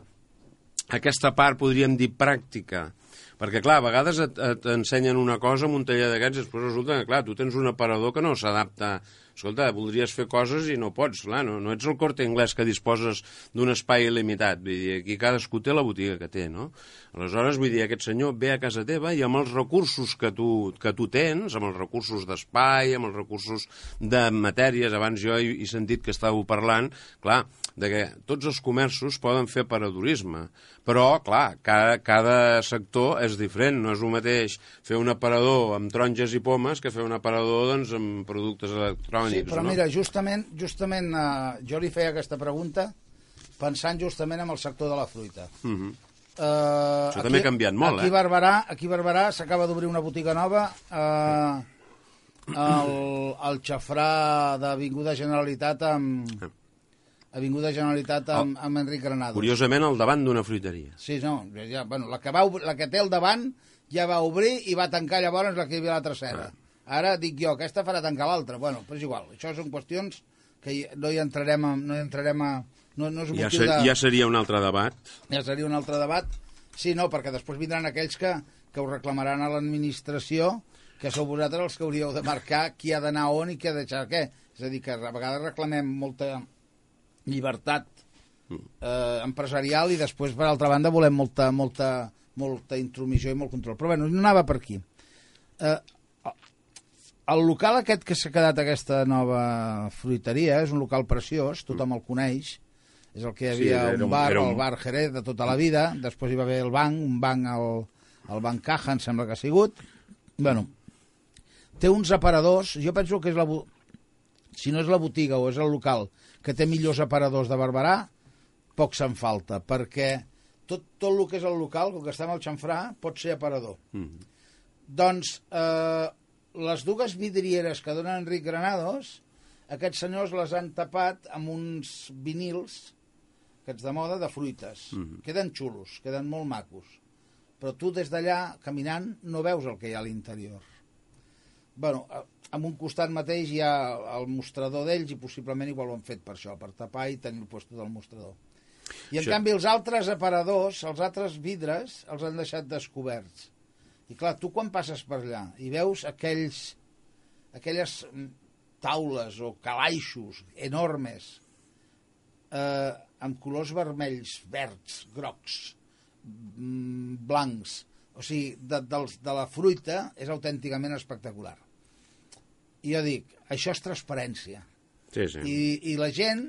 aquesta 0.96 1.31
part 1.38 1.57
podríem 1.57 1.96
dir 1.98 2.12
pràctica, 2.18 2.90
perquè, 3.39 3.61
clar, 3.65 3.79
a 3.81 3.85
vegades 3.85 4.21
et, 4.23 4.41
ensenyen 4.75 5.19
una 5.19 5.37
cosa 5.43 5.69
en 5.69 5.77
un 5.77 5.85
taller 5.87 6.09
d'aquests 6.11 6.39
i 6.39 6.43
després 6.43 6.67
resulta 6.69 6.99
que, 6.99 7.09
clar, 7.09 7.23
tu 7.27 7.35
tens 7.37 7.55
un 7.55 7.71
aparador 7.71 8.15
que 8.15 8.23
no 8.25 8.35
s'adapta. 8.39 8.97
Escolta, 9.35 9.67
voldries 9.75 10.13
fer 10.15 10.29
coses 10.31 10.69
i 10.71 10.77
no 10.79 10.93
pots, 10.95 11.25
clar, 11.27 11.41
no, 11.43 11.57
no 11.59 11.73
ets 11.73 11.87
el 11.91 11.97
corte 11.99 12.23
anglès 12.23 12.53
que 12.55 12.63
disposes 12.63 13.19
d'un 13.51 13.73
espai 13.73 14.07
il·limitat, 14.07 14.61
vull 14.63 14.79
dir, 14.79 14.93
aquí 15.01 15.17
cadascú 15.19 15.59
té 15.59 15.75
la 15.75 15.83
botiga 15.83 16.15
que 16.21 16.29
té, 16.31 16.45
no? 16.47 16.69
Aleshores, 17.17 17.59
vull 17.59 17.73
dir, 17.73 17.81
aquest 17.83 18.05
senyor 18.07 18.37
ve 18.39 18.53
a 18.53 18.61
casa 18.63 18.85
teva 18.87 19.11
i 19.11 19.25
amb 19.27 19.41
els 19.41 19.51
recursos 19.51 20.15
que 20.19 20.31
tu, 20.35 20.47
que 20.79 20.95
tu 20.95 21.09
tens, 21.11 21.51
amb 21.51 21.67
els 21.67 21.75
recursos 21.75 22.23
d'espai, 22.29 22.95
amb 22.95 23.09
els 23.09 23.19
recursos 23.19 23.67
de 23.99 24.23
matèries, 24.31 24.95
abans 24.95 25.19
jo 25.19 25.35
he, 25.35 25.51
he 25.59 25.67
sentit 25.67 26.05
que 26.05 26.15
estàveu 26.15 26.47
parlant, 26.47 26.87
clar, 27.19 27.43
de 27.75 27.91
que 27.91 28.05
tots 28.31 28.47
els 28.47 28.63
comerços 28.63 29.19
poden 29.19 29.51
fer 29.51 29.67
paradorisme, 29.67 30.47
però, 30.87 31.09
clar, 31.25 31.57
cada, 31.65 31.99
cada 31.99 32.37
sector 32.63 33.19
és 33.25 33.38
diferent, 33.39 33.81
no 33.83 33.94
és 33.95 34.01
el 34.01 34.13
mateix 34.13 34.57
fer 34.86 35.00
un 35.01 35.12
aparador 35.12 35.75
amb 35.77 35.92
taronges 35.94 36.36
i 36.38 36.42
pomes 36.44 36.81
que 36.83 36.94
fer 36.94 37.04
un 37.06 37.16
aparador 37.16 37.72
doncs, 37.74 37.94
amb 37.98 38.25
productes 38.27 38.74
electrònics. 38.74 39.44
Sí, 39.44 39.50
però 39.50 39.63
no? 39.63 39.74
mira, 39.74 39.89
justament, 39.92 40.48
justament 40.60 41.12
uh, 41.13 41.60
jo 41.68 41.81
li 41.81 41.92
feia 41.94 42.13
aquesta 42.13 42.39
pregunta 42.42 42.89
pensant 43.60 44.00
justament 44.01 44.44
en 44.44 44.51
el 44.51 44.60
sector 44.60 44.92
de 44.92 44.98
la 45.00 45.07
fruita. 45.07 45.48
Uh 45.63 45.72
-huh. 45.72 45.94
Uh, 46.36 47.12
Això 47.13 47.22
també 47.24 47.39
ha 47.39 47.48
canviat 47.48 47.74
molt, 47.74 48.00
aquí 48.00 48.07
eh? 48.07 48.12
Barberà, 48.12 48.66
aquí 48.68 48.88
Barberà 48.92 49.31
s'acaba 49.31 49.68
d'obrir 49.68 49.88
una 49.88 50.01
botiga 50.01 50.33
nova 50.33 50.66
uh, 50.92 51.63
el, 52.51 52.92
el 53.50 53.62
xafrà 53.63 54.57
d'Avinguda 54.60 55.16
Generalitat 55.16 55.81
amb, 55.81 56.28
Avinguda 57.35 57.71
Generalitat 57.75 58.29
amb, 58.31 58.57
amb 58.63 58.79
Enric 58.79 59.01
Granados. 59.03 59.35
Curiosament, 59.35 59.83
al 59.83 59.97
davant 59.99 60.21
d'una 60.23 60.43
fruiteria. 60.47 60.93
Sí, 60.97 61.17
no, 61.23 61.41
ja, 61.69 61.83
bueno, 61.83 62.07
la, 62.07 62.21
que 62.23 62.31
va, 62.31 62.45
la 62.63 62.75
que 62.79 62.87
té 62.87 63.01
al 63.01 63.09
davant 63.11 63.49
ja 63.91 64.05
va 64.07 64.21
obrir 64.23 64.53
i 64.71 64.75
va 64.77 64.87
tancar 64.93 65.19
llavors 65.23 65.57
la 65.57 65.65
que 65.67 65.75
hi 65.75 65.81
havia 65.83 65.97
a 65.97 65.99
la 65.99 66.05
tercera. 66.05 66.47
Ara 66.85 67.15
dic 67.17 67.35
jo, 67.41 67.51
aquesta 67.57 67.83
farà 67.83 68.01
tancar 68.01 68.29
l'altra. 68.29 68.59
Bueno, 68.61 68.85
però 68.87 68.95
és 68.99 69.03
igual, 69.03 69.27
això 69.35 69.51
són 69.57 69.71
qüestions 69.73 70.21
que 70.63 70.77
no 70.95 71.11
hi 71.11 71.19
entrarem 71.19 71.65
a... 71.67 71.75
No 71.75 71.97
hi 71.97 72.03
entrarem 72.05 72.41
a 72.45 72.51
no, 72.95 73.09
no 73.11 73.25
és 73.25 73.33
Ja, 73.35 73.49
ser, 73.51 73.67
de... 73.67 73.79
ja 73.83 73.95
seria 73.99 74.27
un 74.29 74.35
altre 74.39 74.61
debat. 74.63 74.95
ja 75.29 75.43
seria 75.43 75.65
un 75.67 75.75
altre 75.75 75.99
debat. 75.99 76.29
Sí, 76.75 76.95
no, 76.95 77.09
perquè 77.11 77.31
després 77.35 77.59
vindran 77.59 77.85
aquells 77.89 78.15
que, 78.21 78.31
que 78.71 78.80
ho 78.80 78.87
reclamaran 78.87 79.42
a 79.44 79.49
l'administració, 79.51 80.61
que 81.01 81.11
sou 81.11 81.27
vosaltres 81.27 81.68
els 81.68 81.75
que 81.77 81.83
hauríeu 81.83 82.13
de 82.15 82.23
marcar 82.23 82.69
qui 82.80 82.94
ha 82.95 83.01
d'anar 83.04 83.27
on 83.35 83.51
i 83.51 83.57
qui 83.59 83.68
ha 83.68 83.73
de 83.75 83.83
deixar 83.83 84.06
què. 84.07 84.23
És 84.56 84.63
a 84.63 84.71
dir, 84.71 84.80
que 84.81 84.95
a 84.95 85.11
vegades 85.11 85.44
reclamem 85.44 85.87
molta 85.99 86.37
llibertat 87.25 87.87
eh, 88.51 89.21
empresarial 89.25 89.91
i 89.91 89.97
després, 89.97 90.33
per 90.37 90.45
altra 90.49 90.69
banda, 90.69 90.91
volem 90.94 91.13
molta, 91.15 91.51
molta, 91.51 92.11
molta 92.41 92.77
intromissió 92.77 93.31
i 93.31 93.37
molt 93.39 93.51
control. 93.51 93.77
Però 93.79 93.94
bueno, 93.94 94.07
no 94.09 94.19
anava 94.21 94.44
per 94.45 94.57
aquí. 94.61 94.79
Eh, 95.59 95.77
el 97.33 97.41
local 97.47 97.79
aquest 97.79 98.03
que 98.05 98.13
s'ha 98.17 98.29
quedat 98.29 98.59
aquesta 98.61 98.99
nova 99.09 99.89
fruiteria 99.97 100.59
és 100.61 100.71
un 100.75 100.83
local 100.83 101.07
preciós, 101.09 101.63
tothom 101.65 101.95
el 101.97 102.03
coneix, 102.05 102.51
és 103.15 103.23
el 103.25 103.33
que 103.33 103.47
hi 103.47 103.55
Sí, 103.55 103.55
havia 103.71 103.79
era 103.94 103.97
un 103.97 104.03
un- 104.05 104.11
bar, 104.11 104.37
un- 104.37 104.49
el 104.51 104.55
bar 104.59 104.75
Jerez 104.77 105.11
de 105.13 105.23
tota 105.25 105.45
la 105.49 105.55
vida, 105.57 105.87
després 106.03 106.31
hi 106.31 106.37
va 106.37 106.44
haver 106.45 106.59
el 106.61 106.69
banc, 106.69 106.99
un 107.01 107.19
banc 107.23 107.47
al, 107.49 107.85
al 108.29 108.41
Banc 108.45 108.61
Caja, 108.61 108.91
em 108.94 108.99
sembla 108.99 109.25
que 109.25 109.33
ha 109.33 109.39
sigut. 109.39 109.79
Bueno, 110.37 110.67
té 111.79 111.89
uns 111.89 112.11
aparadors, 112.11 112.75
jo 112.83 112.94
penso 112.94 113.19
que 113.21 113.29
és 113.31 113.35
la, 113.35 113.47
si 114.55 114.71
no 114.71 114.81
és 114.83 114.87
la 114.91 114.97
botiga 115.01 115.39
o 115.39 115.49
és 115.49 115.57
el 115.57 115.71
local 115.71 116.09
que 116.45 116.54
té 116.54 116.68
millors 116.69 116.99
aparadors 117.02 117.49
de 117.49 117.57
Barberà, 117.57 117.95
poc 118.78 118.94
se'n 118.94 119.16
falta, 119.18 119.57
perquè 119.66 120.09
tot, 120.69 120.83
tot 121.02 121.09
el 121.11 121.23
que 121.30 121.40
és 121.40 121.45
el 121.47 121.57
local, 121.57 121.92
com 121.94 122.04
que 122.06 122.14
està 122.14 122.28
amb 122.28 122.35
el 122.35 122.44
xamfrà, 122.44 122.80
pot 123.02 123.18
ser 123.21 123.33
aparador. 123.35 123.78
Mm. 123.97 124.19
Doncs 125.02 125.40
eh, 125.49 126.07
les 126.69 126.83
dues 126.85 127.16
vidrieres 127.18 127.81
que 127.81 127.95
donen 127.97 128.21
Enric 128.21 128.44
Granados, 128.45 129.16
aquests 129.73 130.04
senyors 130.06 130.33
les 130.37 130.54
han 130.54 130.69
tapat 130.78 131.25
amb 131.33 131.49
uns 131.56 131.95
vinils, 132.25 132.75
aquests 133.64 133.81
de 133.87 133.95
moda, 133.97 134.19
de 134.21 134.30
fruites. 134.30 134.92
Mhm. 134.94 135.23
Queden 135.25 135.49
xulos, 135.57 135.97
queden 136.06 136.30
molt 136.30 136.45
macos. 136.45 136.85
Però 137.57 137.71
tu 137.73 137.90
des 137.95 138.11
d'allà, 138.14 138.59
caminant, 138.61 139.16
no 139.23 139.42
veus 139.42 139.66
el 139.66 139.80
que 139.81 139.90
hi 139.90 139.95
ha 139.97 140.04
a 140.04 140.06
l'interior. 140.06 140.61
bueno, 141.78 142.06
a- 142.09 142.23
amb 142.54 142.66
un 142.69 142.75
costat 142.80 143.09
mateix 143.09 143.49
hi 143.52 143.61
ha 143.66 143.73
el 144.18 144.28
mostrador 144.31 144.85
d'ells 144.87 145.11
i 145.11 145.18
possiblement 145.19 145.69
igual 145.71 145.90
ho 145.90 145.95
han 145.97 146.06
fet 146.06 146.21
per 146.25 146.35
això, 146.35 146.57
per 146.59 146.71
tapar 146.78 147.09
i 147.09 147.18
tenir 147.18 147.42
el 147.42 147.47
puesto 147.52 147.75
del 147.75 147.90
mostrador. 147.90 148.35
I 149.11 149.18
en 149.18 149.23
Això- 149.23 149.31
canvi 149.33 149.52
els 149.56 149.66
altres 149.66 150.09
aparadors, 150.14 150.83
els 150.83 150.99
altres 151.02 151.40
vidres, 151.42 152.04
els 152.11 152.23
han 152.23 152.37
deixat 152.37 152.68
descoberts. 152.69 153.49
I 154.09 154.16
clar, 154.16 154.35
tu 154.37 154.52
quan 154.54 154.69
passes 154.69 155.02
per 155.04 155.23
allà 155.23 155.47
i 155.57 155.71
veus 155.73 156.06
aquells, 156.06 156.75
aquelles 157.57 158.06
mm, 158.11 158.28
taules 158.85 159.40
o 159.42 159.56
calaixos 159.66 160.44
enormes 160.56 161.40
eh, 162.52 162.94
amb 163.25 163.40
colors 163.42 163.73
vermells, 163.73 164.44
verds, 164.54 165.07
grocs, 165.16 165.75
mm, 166.23 167.16
blancs, 167.25 167.80
o 168.16 168.21
sigui, 168.21 168.56
de, 168.61 168.83
dels, 168.85 169.18
de 169.25 169.33
la 169.33 169.47
fruita 169.49 170.11
és 170.16 170.30
autènticament 170.30 170.94
espectacular. 170.94 171.57
I 172.85 172.94
jo 172.94 173.01
dic, 173.06 173.33
això 173.49 173.73
és 173.73 173.81
transparència. 173.81 174.61
Sí, 175.15 175.27
sí. 175.31 175.42
I, 175.42 175.57
I 175.92 175.97
la 175.97 176.11
gent, 176.13 176.45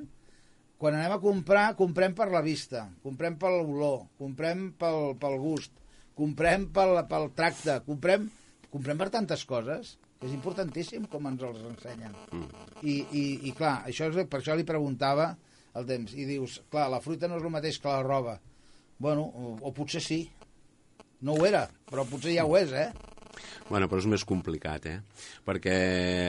quan 0.81 0.97
anem 0.99 1.17
a 1.17 1.21
comprar, 1.23 1.71
comprem 1.79 2.15
per 2.17 2.29
la 2.33 2.43
vista, 2.45 2.87
comprem 3.05 3.39
per 3.41 3.53
l'olor, 3.55 4.07
comprem 4.21 4.69
pel, 4.81 5.15
pel 5.21 5.39
gust, 5.41 5.73
comprem 6.19 6.69
pel, 6.77 6.99
pel 7.09 7.31
tracte, 7.37 7.79
comprem, 7.87 8.29
comprem 8.73 9.01
per 9.01 9.09
tantes 9.15 9.47
coses 9.49 9.97
que 10.17 10.29
és 10.29 10.37
importantíssim 10.37 11.05
com 11.13 11.29
ens 11.29 11.43
els 11.45 11.65
ensenyen. 11.71 12.15
Mm. 12.33 12.69
I, 12.83 12.95
i, 12.97 13.25
I 13.49 13.55
clar, 13.57 13.79
això 13.89 14.09
és, 14.11 14.23
per 14.29 14.41
això 14.41 14.57
li 14.57 14.65
preguntava 14.69 15.35
el 15.77 15.89
temps. 15.89 16.15
I 16.17 16.25
dius, 16.29 16.61
clar, 16.73 16.89
la 16.93 17.03
fruita 17.05 17.29
no 17.29 17.37
és 17.41 17.45
el 17.45 17.53
mateix 17.53 17.81
que 17.83 17.93
la 17.93 18.05
roba. 18.05 18.39
Bueno, 18.99 19.27
o, 19.29 19.57
o 19.61 19.75
potser 19.77 20.01
sí. 20.01 20.23
No 21.25 21.37
ho 21.37 21.45
era, 21.49 21.67
però 21.89 22.05
potser 22.09 22.37
ja 22.37 22.47
ho 22.49 22.57
és, 22.57 22.73
eh? 22.73 23.16
Bueno, 23.69 23.89
però 23.91 24.01
és 24.03 24.09
més 24.11 24.25
complicat, 24.29 24.87
eh? 24.91 24.97
Perquè 25.47 25.77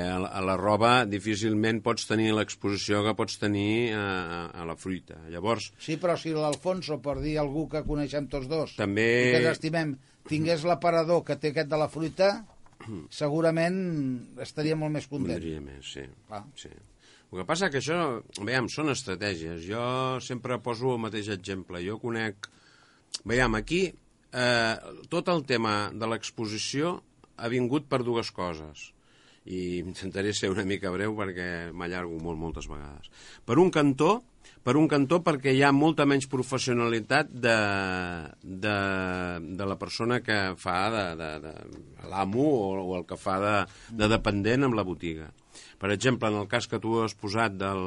a 0.09 0.41
la, 0.43 0.57
roba 0.59 0.91
difícilment 1.09 1.81
pots 1.85 2.07
tenir 2.09 2.31
l'exposició 2.35 3.03
que 3.05 3.15
pots 3.17 3.37
tenir 3.41 3.93
a, 3.97 4.49
a 4.49 4.67
la 4.67 4.77
fruita. 4.79 5.19
Llavors... 5.31 5.71
Sí, 5.83 5.99
però 6.01 6.17
si 6.19 6.33
l'Alfonso, 6.35 6.99
per 7.03 7.19
dir 7.21 7.37
algú 7.41 7.67
que 7.71 7.85
coneixem 7.87 8.29
tots 8.31 8.49
dos, 8.51 8.75
També... 8.79 9.07
i 9.07 9.31
que 9.35 9.41
ens 9.43 9.53
estimem, 9.55 9.95
tingués 10.27 10.65
l'aparador 10.67 11.23
que 11.27 11.37
té 11.39 11.53
aquest 11.53 11.71
de 11.71 11.79
la 11.79 11.89
fruita, 11.93 12.33
segurament 13.21 13.79
estaria 14.43 14.77
molt 14.79 14.97
més 14.97 15.09
content. 15.09 15.37
Vindria 15.37 15.63
més, 15.63 15.95
sí. 15.97 16.05
Clar. 16.27 16.43
sí. 16.59 16.73
El 17.27 17.41
que 17.41 17.47
passa 17.47 17.67
que 17.67 17.81
això, 17.81 18.21
veiem, 18.39 18.69
són 18.71 18.93
estratègies. 18.93 19.65
Jo 19.67 19.83
sempre 20.23 20.61
poso 20.63 20.93
el 20.95 21.01
mateix 21.03 21.31
exemple. 21.35 21.83
Jo 21.83 21.99
conec... 21.99 22.47
Veiem, 23.27 23.55
aquí 23.57 23.81
eh, 24.37 24.75
tot 25.09 25.33
el 25.33 25.43
tema 25.49 25.89
de 25.93 26.09
l'exposició 26.09 26.97
ha 27.37 27.49
vingut 27.53 27.89
per 27.89 28.03
dues 28.05 28.31
coses 28.33 28.91
i 29.47 29.79
intentaré 29.79 30.33
ser 30.35 30.49
una 30.51 30.65
mica 30.67 30.91
breu 30.91 31.13
perquè 31.15 31.71
m'allargo 31.71 32.17
molt 32.19 32.39
moltes 32.39 32.67
vegades. 32.67 33.07
Per 33.47 33.55
un 33.61 33.71
cantó, 33.71 34.19
per 34.63 34.75
un 34.75 34.89
cantó 34.91 35.21
perquè 35.23 35.53
hi 35.55 35.61
ha 35.63 35.71
molta 35.71 36.05
menys 36.09 36.27
professionalitat 36.27 37.31
de, 37.31 37.57
de, 38.43 38.77
de 39.61 39.69
la 39.69 39.77
persona 39.79 40.19
que 40.19 40.37
fa 40.59 40.77
de, 40.91 41.05
de, 41.21 41.31
de 41.45 42.09
l'amo 42.11 42.47
o, 42.49 42.73
o 42.83 42.97
el 42.99 43.07
que 43.07 43.19
fa 43.19 43.37
de, 43.43 43.55
de 44.03 44.11
dependent 44.11 44.67
amb 44.67 44.75
la 44.75 44.85
botiga. 44.87 45.29
Per 45.77 45.91
exemple, 45.93 46.29
en 46.31 46.39
el 46.41 46.47
cas 46.51 46.67
que 46.67 46.79
tu 46.83 46.99
has 47.03 47.15
posat 47.17 47.57
del... 47.57 47.81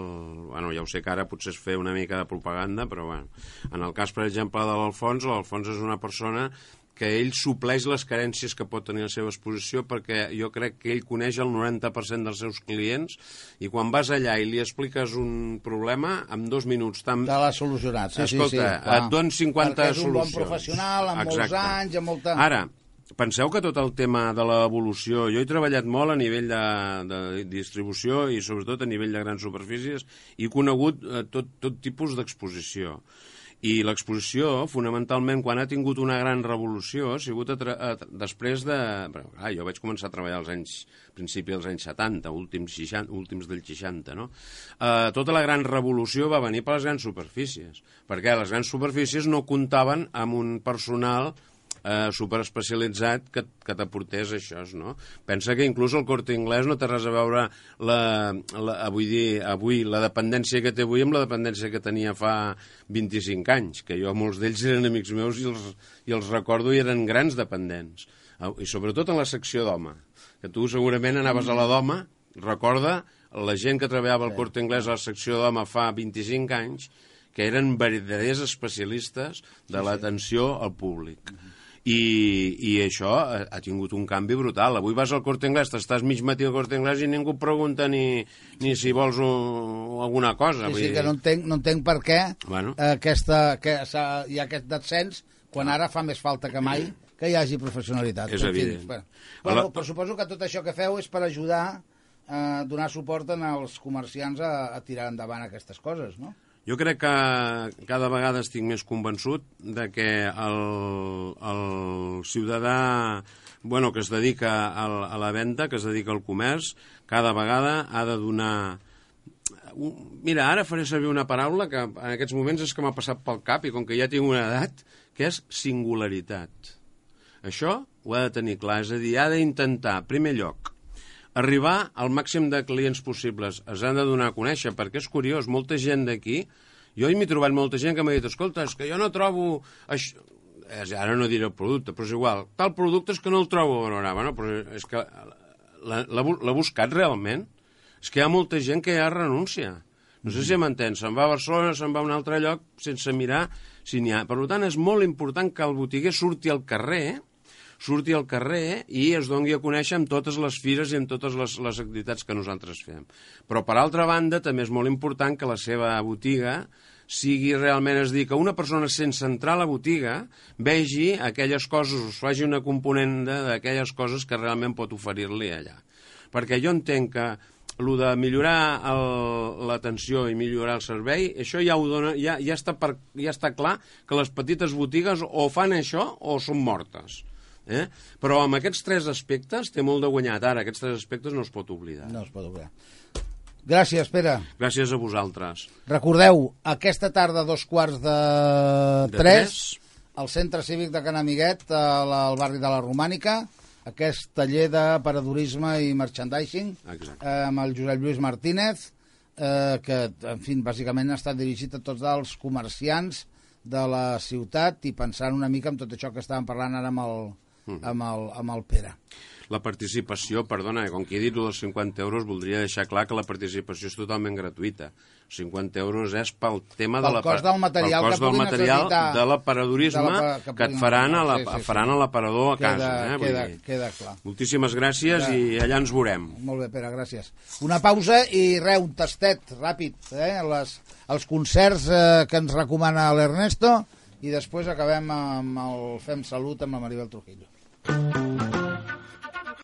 Bueno, 0.50 0.72
ja 0.74 0.82
ho 0.82 0.90
sé 0.90 1.02
que 1.02 1.10
ara 1.12 1.28
potser 1.30 1.54
és 1.54 1.60
fer 1.60 1.78
una 1.80 1.94
mica 1.96 2.20
de 2.20 2.28
propaganda, 2.30 2.86
però 2.90 3.06
bueno. 3.10 3.30
En 3.72 3.82
el 3.82 3.94
cas, 3.96 4.12
per 4.16 4.26
exemple, 4.28 4.62
de 4.62 4.76
l'Alfons, 4.78 5.26
l'Alfons 5.26 5.72
és 5.72 5.80
una 5.82 5.98
persona 6.02 6.50
que 7.00 7.08
ell 7.16 7.30
supleix 7.32 7.86
les 7.88 8.02
carències 8.04 8.52
que 8.52 8.66
pot 8.68 8.84
tenir 8.84 9.06
la 9.06 9.12
seva 9.12 9.30
exposició 9.32 9.86
perquè 9.88 10.26
jo 10.36 10.50
crec 10.52 10.74
que 10.82 10.90
ell 10.92 11.00
coneix 11.08 11.38
el 11.40 11.48
90% 11.48 12.28
dels 12.28 12.42
seus 12.44 12.58
clients 12.60 13.16
i 13.64 13.70
quan 13.72 13.88
vas 13.94 14.10
allà 14.12 14.34
i 14.36 14.44
li 14.44 14.60
expliques 14.60 15.14
un 15.16 15.62
problema, 15.64 16.26
en 16.28 16.44
dos 16.52 16.68
minuts... 16.68 17.00
Tan... 17.06 17.24
Te 17.24 17.38
l'ha 17.40 17.54
solucionat, 17.56 18.12
sí, 18.12 18.26
Escolta, 18.26 18.50
sí, 18.52 18.60
sí. 18.60 18.82
clar. 18.84 18.98
et 18.98 19.08
donen 19.16 19.32
50 19.32 19.80
Perquè 19.80 19.88
és 19.94 20.02
un 20.04 20.12
bon 20.12 20.28
solucions. 20.28 20.36
professional, 20.42 21.08
amb 21.14 21.24
molts 21.24 21.40
Exacte. 21.46 21.64
anys, 21.80 21.98
amb 22.02 22.12
molta... 22.12 22.36
Ara, 22.36 22.60
penseu 23.18 23.50
que 23.50 23.62
tot 23.64 23.78
el 23.80 23.92
tema 23.98 24.30
de 24.36 24.44
l'evolució... 24.46 25.28
Jo 25.32 25.42
he 25.42 25.48
treballat 25.48 25.88
molt 25.88 26.14
a 26.14 26.18
nivell 26.20 26.50
de, 26.50 26.62
de 27.10 27.20
distribució 27.50 28.28
i 28.30 28.40
sobretot 28.44 28.84
a 28.84 28.90
nivell 28.90 29.16
de 29.16 29.24
grans 29.24 29.42
superfícies 29.42 30.06
i 30.36 30.46
he 30.46 30.52
conegut 30.52 31.04
eh, 31.04 31.26
tot, 31.32 31.50
tot 31.62 31.80
tipus 31.82 32.16
d'exposició. 32.18 33.00
I 33.60 33.82
l'exposició, 33.84 34.64
fonamentalment, 34.72 35.42
quan 35.44 35.58
ha 35.60 35.66
tingut 35.68 35.98
una 36.00 36.16
gran 36.16 36.40
revolució, 36.46 37.10
ha 37.12 37.18
sigut 37.20 37.50
a 37.52 37.56
a 37.74 37.90
després 38.22 38.62
de... 38.64 38.78
Però, 39.12 39.26
clar, 39.34 39.50
jo 39.52 39.66
vaig 39.66 39.80
començar 39.82 40.08
a 40.08 40.14
treballar 40.14 40.38
als 40.38 40.48
anys, 40.54 40.76
principi 41.12 41.52
dels 41.52 41.68
anys 41.68 41.84
70, 41.90 42.32
últims, 42.32 42.72
60, 42.72 43.12
últims 43.12 43.50
del 43.50 43.60
60, 43.60 44.16
no? 44.16 44.30
Eh, 44.80 45.10
tota 45.12 45.36
la 45.36 45.44
gran 45.44 45.66
revolució 45.68 46.30
va 46.32 46.40
venir 46.40 46.64
per 46.64 46.78
les 46.78 46.88
grans 46.88 47.04
superfícies, 47.04 47.84
perquè 48.08 48.32
les 48.32 48.48
grans 48.54 48.72
superfícies 48.72 49.28
no 49.28 49.44
comptaven 49.44 50.08
amb 50.16 50.40
un 50.40 50.56
personal 50.64 51.34
eh, 51.84 52.10
superespecialitzat 52.16 53.30
que, 53.34 53.44
que 53.64 53.76
t'aportés 53.76 54.34
això, 54.37 54.64
no? 54.78 54.96
Pensa 55.28 55.56
que 55.58 55.66
inclús 55.68 55.94
el 55.99 56.06
Corte 56.08 56.34
Inglés 56.37 56.68
no 56.68 56.76
té 56.80 56.88
res 56.90 57.06
a 57.08 57.14
veure 57.14 57.46
la, 57.78 58.00
la, 58.56 58.76
avui, 58.87 59.08
dir, 59.10 59.26
avui 59.46 59.82
la 59.84 60.02
dependència 60.04 60.62
que 60.64 60.75
té 60.76 60.87
avui 60.87 61.04
amb 61.04 61.16
la 61.16 61.25
dependència 61.25 61.72
que 61.72 61.82
tenia 61.84 62.14
fa 62.18 62.54
25 62.88 63.54
anys, 63.56 63.84
que 63.87 63.99
jo 64.00 64.14
molts 64.16 64.40
d'ells 64.42 64.64
eren 64.68 64.88
amics 64.90 65.14
meus 65.16 65.40
i 65.40 65.49
els, 65.50 65.68
i 66.10 66.16
els 66.16 66.32
recordo 66.32 66.75
i 66.75 66.82
eren 66.82 67.06
grans 67.08 67.38
dependents. 67.38 68.08
I 68.40 68.64
sobretot 68.64 69.10
en 69.12 69.20
la 69.20 69.28
secció 69.28 69.66
d'home, 69.66 69.92
que 70.40 70.49
tu 70.49 70.64
segurament 70.72 71.20
anaves 71.20 71.49
a 71.49 71.56
la 71.56 71.66
d'home, 71.68 71.99
recorda 72.40 73.02
la 73.30 73.54
gent 73.58 73.78
que 73.78 73.88
treballava 73.90 74.26
al 74.26 74.34
Corte 74.34 74.62
Inglés 74.62 74.88
a 74.88 74.96
la 74.96 75.02
secció 75.02 75.38
d'home 75.38 75.66
fa 75.68 75.90
25 75.94 76.56
anys, 76.56 76.88
que 77.34 77.46
eren 77.46 77.76
verdaders 77.78 78.42
especialistes 78.42 79.44
de 79.70 79.82
l'atenció 79.87 80.54
al 80.64 80.75
públic. 80.75 81.30
I, 81.88 81.96
i 82.60 82.72
això 82.84 83.14
ha, 83.16 83.38
ha 83.49 83.60
tingut 83.64 83.94
un 83.96 84.04
canvi 84.06 84.37
brutal. 84.37 84.76
Avui 84.76 84.92
vas 84.94 85.12
al 85.16 85.22
Corte 85.25 85.49
Inglés, 85.49 85.70
t'estàs 85.72 86.02
mig 86.04 86.20
matí 86.26 86.44
al 86.44 86.52
Corte 86.52 86.76
Inglés 86.76 87.00
i 87.00 87.08
ningú 87.08 87.32
et 87.32 87.40
pregunta 87.40 87.87
ni, 87.88 88.20
ni 88.60 88.75
si 88.76 88.92
vols 88.92 89.16
un, 89.16 89.96
alguna 90.04 90.34
cosa. 90.37 90.66
Sí, 90.66 90.72
Vull 90.75 90.80
sí, 90.82 90.88
dir- 90.90 90.94
que 90.99 91.04
no 91.06 91.14
entenc, 91.16 91.46
no 91.49 91.56
entenc 91.56 91.84
per 91.87 91.96
què 92.04 92.18
Bueno. 92.46 92.75
eh, 92.76 92.90
aquesta, 92.99 93.56
que 93.62 93.78
hi 93.80 94.38
ha 94.38 94.44
aquest 94.44 94.68
descens 94.68 95.22
quan 95.50 95.68
ara 95.72 95.88
fa 95.88 96.02
més 96.06 96.20
falta 96.20 96.50
que 96.52 96.60
mai 96.60 96.90
que 97.20 97.28
hi 97.28 97.34
hagi 97.37 97.56
professionalitat. 97.60 98.30
És 98.32 98.42
En 98.44 98.52
fi, 98.54 98.60
evident. 98.60 98.84
Bueno, 98.87 99.04
bueno, 99.44 99.64
però 99.72 99.84
suposo 99.84 100.14
que 100.16 100.25
tot 100.28 100.40
això 100.46 100.62
que 100.64 100.72
feu 100.76 100.99
és 101.00 101.08
per 101.08 101.22
ajudar 101.26 101.80
a 102.28 102.62
donar 102.68 102.87
suport 102.92 103.28
els 103.34 103.78
comerciants 103.82 104.40
a, 104.40 104.75
a 104.76 104.80
tirar 104.84 105.08
endavant 105.10 105.42
aquestes 105.42 105.80
coses, 105.80 106.16
no? 106.18 106.34
Jo 106.68 106.76
crec 106.76 107.00
que 107.02 107.86
cada 107.88 108.10
vegada 108.12 108.42
estic 108.44 108.62
més 108.66 108.84
convençut 108.86 109.44
de 109.58 109.88
que 109.92 110.08
el, 110.28 110.58
el 111.50 111.62
ciutadà 112.28 113.22
bueno, 113.62 113.92
que 113.92 114.00
es 114.00 114.08
dedica 114.08 114.68
al, 114.68 115.04
a 115.04 115.18
la 115.18 115.32
venda, 115.32 115.68
que 115.68 115.76
es 115.76 115.84
dedica 115.84 116.12
al 116.12 116.22
comerç, 116.24 116.74
cada 117.06 117.32
vegada 117.36 117.86
ha 117.90 118.04
de 118.08 118.16
donar... 118.16 118.78
Mira, 120.24 120.48
ara 120.48 120.64
faré 120.64 120.84
servir 120.86 121.10
una 121.10 121.26
paraula 121.28 121.68
que 121.68 121.84
en 121.84 122.12
aquests 122.14 122.34
moments 122.36 122.64
és 122.64 122.72
que 122.74 122.84
m'ha 122.84 122.94
passat 122.96 123.20
pel 123.26 123.42
cap 123.44 123.64
i 123.66 123.72
com 123.74 123.84
que 123.86 123.98
ja 123.98 124.08
tinc 124.10 124.26
una 124.26 124.46
edat, 124.46 124.84
que 125.16 125.28
és 125.28 125.42
singularitat. 125.52 126.74
Això 127.46 127.80
ho 128.04 128.16
ha 128.16 128.26
de 128.26 128.34
tenir 128.36 128.58
clar, 128.60 128.80
és 128.84 128.92
a 128.94 129.00
dir, 129.00 129.16
ha 129.20 129.28
d'intentar, 129.32 130.00
en 130.02 130.08
primer 130.08 130.34
lloc, 130.38 130.72
arribar 131.34 131.90
al 131.94 132.10
màxim 132.10 132.49
de 132.50 132.64
clients 132.66 133.00
possibles. 133.06 133.62
Es 133.70 133.84
han 133.87 133.96
de 133.99 134.04
donar 134.08 134.30
a 134.30 134.34
conèixer, 134.37 134.72
perquè 134.76 134.99
és 135.02 135.08
curiós, 135.08 135.46
molta 135.49 135.78
gent 135.78 136.06
d'aquí, 136.08 136.42
jo 136.99 137.10
m'he 137.14 137.28
trobat 137.30 137.54
molta 137.54 137.78
gent 137.78 137.94
que 137.96 138.02
m'ha 138.02 138.16
dit, 138.16 138.26
escolta, 138.26 138.64
és 138.66 138.75
que 138.75 138.88
jo 138.90 138.99
no 138.99 139.10
trobo... 139.14 139.62
Això... 139.88 140.18
Ara 140.70 141.16
no 141.18 141.26
diré 141.26 141.49
el 141.49 141.54
producte, 141.58 141.90
però 141.90 142.06
és 142.06 142.12
igual. 142.14 142.44
Tal 142.54 142.75
producte 142.78 143.10
és 143.10 143.18
que 143.18 143.30
no 143.32 143.40
el 143.42 143.49
trobo 143.50 143.80
a 143.80 143.88
panorama, 143.88 144.22
no? 144.22 144.34
Però 144.38 144.60
és 144.78 144.84
que 144.87 145.00
l'ha 145.82 146.04
l'ha 146.06 146.22
bu- 146.22 146.37
l'ha 146.46 146.54
buscat 146.54 146.92
realment. 146.94 147.42
És 147.99 148.06
que 148.10 148.20
hi 148.20 148.22
ha 148.22 148.28
molta 148.30 148.60
gent 148.62 148.78
que 148.84 148.94
ja 148.94 149.08
renuncia. 149.10 149.72
No 150.22 150.30
sé 150.30 150.44
si 150.46 150.54
m'entén, 150.54 150.94
se'n 150.94 151.16
va 151.16 151.25
a 151.25 151.32
Barcelona, 151.32 151.72
se'n 151.75 151.90
va 151.90 152.04
a 152.04 152.06
un 152.06 152.12
altre 152.14 152.38
lloc 152.38 152.62
sense 152.78 153.10
mirar 153.16 153.49
si 153.82 153.99
n'hi 153.99 154.12
ha. 154.14 154.22
Per 154.30 154.38
tant, 154.46 154.62
és 154.62 154.76
molt 154.78 155.02
important 155.02 155.50
que 155.50 155.66
el 155.66 155.75
botiguer 155.75 156.12
surti 156.14 156.52
al 156.54 156.62
carrer, 156.68 157.18
surti 157.80 158.12
al 158.12 158.26
carrer 158.28 158.84
i 158.88 159.10
es 159.16 159.30
dongui 159.30 159.54
a 159.56 159.62
conèixer 159.62 159.96
amb 159.96 160.10
totes 160.10 160.37
les 160.40 160.58
fires 160.60 160.92
i 160.92 160.99
amb 161.00 161.08
totes 161.08 161.37
les, 161.38 161.56
les 161.64 161.80
activitats 161.80 162.26
que 162.28 162.37
nosaltres 162.37 162.82
fem. 162.84 163.06
Però, 163.49 163.64
per 163.64 163.78
altra 163.80 164.06
banda, 164.08 164.42
també 164.44 164.66
és 164.66 164.72
molt 164.75 164.90
important 164.90 165.38
que 165.40 165.49
la 165.49 165.56
seva 165.60 165.94
botiga 166.04 166.60
sigui 167.10 167.56
realment, 167.56 167.99
és 168.04 168.12
dir, 168.14 168.26
que 168.30 168.38
una 168.38 168.54
persona 168.54 168.87
sense 168.92 169.25
entrar 169.26 169.56
a 169.56 169.62
la 169.64 169.68
botiga 169.70 170.20
vegi 170.62 171.14
aquelles 171.18 171.66
coses, 171.66 172.04
us 172.12 172.20
faci 172.22 172.44
una 172.46 172.60
componenda 172.62 173.40
d'aquelles 173.49 173.90
coses 173.99 174.26
que 174.28 174.38
realment 174.38 174.76
pot 174.78 174.92
oferir-li 174.94 175.50
allà. 175.56 175.80
Perquè 176.30 176.60
jo 176.62 176.70
entenc 176.70 177.10
que 177.16 177.26
el 177.80 177.96
de 177.96 178.12
millorar 178.20 178.92
l'atenció 179.66 180.26
i 180.28 180.37
millorar 180.37 180.76
el 180.78 180.84
servei, 180.84 181.30
això 181.42 181.64
ja, 181.64 181.78
ho 181.80 181.88
dona, 181.88 182.12
ja, 182.20 182.37
ja, 182.38 182.54
està 182.54 182.76
per, 182.78 182.92
ja 183.16 183.32
està 183.32 183.54
clar 183.56 183.78
que 184.06 184.18
les 184.20 184.30
petites 184.30 184.76
botigues 184.76 185.25
o 185.25 185.49
fan 185.50 185.75
això 185.75 186.04
o 186.20 186.38
són 186.38 186.60
mortes. 186.62 187.22
Eh? 187.70 187.84
Però 188.22 188.40
amb 188.44 188.58
aquests 188.58 188.82
tres 188.82 189.06
aspectes 189.10 189.70
té 189.70 189.82
molt 189.86 190.02
de 190.02 190.10
guanyat. 190.10 190.42
Ara, 190.42 190.64
aquests 190.64 190.82
tres 190.82 190.96
aspectes 190.98 191.32
no 191.36 191.44
es 191.46 191.52
pot 191.54 191.70
oblidar. 191.70 192.08
No 192.10 192.24
es 192.26 192.32
pot 192.34 192.48
oblidar. 192.48 192.68
Gràcies, 193.70 194.08
Pere. 194.10 194.38
Gràcies 194.58 194.90
a 194.90 194.98
vosaltres. 194.98 195.66
Recordeu, 195.86 196.46
aquesta 196.64 197.10
tarda, 197.14 197.44
dos 197.46 197.66
quarts 197.68 198.00
de, 198.02 198.14
De 199.12 199.18
tres, 199.20 199.52
tres. 199.52 199.96
al 200.16 200.28
Centre 200.32 200.62
Cívic 200.66 200.90
de 200.90 201.02
Can 201.04 201.16
Amiguet, 201.20 201.66
al 201.70 202.38
barri 202.40 202.58
de 202.58 202.66
la 202.72 202.80
Romànica, 202.82 203.42
aquest 203.86 204.30
taller 204.36 204.66
de 204.72 204.84
paradurisme 205.04 205.74
i 205.86 205.92
merchandising 205.96 206.72
Exacte. 206.96 207.20
eh, 207.20 207.44
amb 207.46 207.62
el 207.62 207.76
Josep 207.76 208.00
Lluís 208.02 208.18
Martínez, 208.20 208.88
eh, 209.36 209.78
que, 209.84 210.00
en 210.32 210.40
fi, 210.44 210.56
bàsicament 210.64 211.12
està 211.14 211.36
dirigit 211.36 211.74
a 211.76 211.80
tots 211.84 212.02
els 212.02 212.34
comerciants 212.40 213.26
de 213.62 213.84
la 213.92 214.18
ciutat 214.24 214.84
i 214.88 214.92
pensant 214.96 215.36
una 215.36 215.48
mica 215.52 215.68
en 215.68 215.76
tot 215.80 215.92
això 215.92 216.10
que 216.12 216.20
estàvem 216.24 216.48
parlant 216.48 216.74
ara 216.80 216.88
amb 216.88 217.04
el, 217.04 217.26
amb 217.66 218.02
el, 218.02 218.30
amb 218.40 218.50
el 218.56 218.64
Pere. 218.64 218.94
La 219.50 219.58
participació, 219.58 220.44
perdona, 220.46 220.84
eh, 220.86 220.90
com 220.94 221.02
que 221.04 221.16
he 221.16 221.20
dit 221.24 221.34
els 221.34 221.58
50 221.58 221.98
euros, 222.04 222.22
voldria 222.24 222.60
deixar 222.62 222.84
clar 222.86 223.08
que 223.10 223.16
la 223.18 223.24
participació 223.26 223.88
és 223.90 223.96
totalment 223.98 224.36
gratuïta. 224.38 224.92
50 225.30 225.78
euros 225.82 226.14
és 226.14 226.30
pel 226.34 226.60
tema 226.76 227.00
de 227.02 227.06
Pel 227.08 227.16
la... 227.16 227.22
cost 227.22 227.44
del 227.46 227.58
material 227.58 228.02
pel 228.02 228.12
que 228.12 228.14
cost 228.16 228.22
del 228.22 228.38
material 228.38 228.88
de 229.14 229.24
l'aparedurisme 229.30 230.02
De 230.06 230.14
la- 230.22 230.38
que, 230.44 230.54
que 230.54 230.64
et 230.70 230.76
faran 230.78 231.14
a 231.18 231.24
la, 231.26 231.36
sí, 231.38 231.44
sí, 231.46 231.56
sí. 231.58 231.66
faran 231.66 231.90
a 231.90 231.98
l'aparador 231.98 232.48
a 232.52 232.56
casa. 232.62 232.78
Queda, 232.78 232.94
eh? 233.10 233.18
Vull 233.18 233.26
queda, 233.26 233.44
dir. 233.50 233.58
queda 233.66 233.90
clar. 233.98 234.14
Moltíssimes 234.26 234.74
gràcies 234.78 235.26
Ja. 235.26 235.34
i 235.34 235.58
allà 235.62 235.78
ens 235.82 235.92
veurem. 235.94 236.30
Molt 236.46 236.62
bé, 236.64 236.70
Pere, 236.70 236.90
gràcies. 236.94 237.30
Una 237.66 237.78
pausa 237.82 238.22
i 238.30 238.58
res, 238.62 238.78
un 238.82 238.94
tastet 238.98 239.54
ràpid, 239.60 239.98
eh? 240.14 240.32
Les, 240.46 240.76
els 241.10 241.26
concerts 241.30 241.88
eh, 241.90 242.26
que 242.30 242.38
ens 242.42 242.54
recomana 242.54 243.10
l'Ernesto 243.14 243.80
i 244.22 244.30
després 244.30 244.66
acabem 244.70 245.10
amb 245.10 245.58
el 245.66 245.98
Fem 246.06 246.22
Salut 246.22 246.62
amb 246.62 246.74
la 246.78 246.86
Maribel 246.86 247.10
Trujillo. 247.10 247.50
あ! 247.88 248.59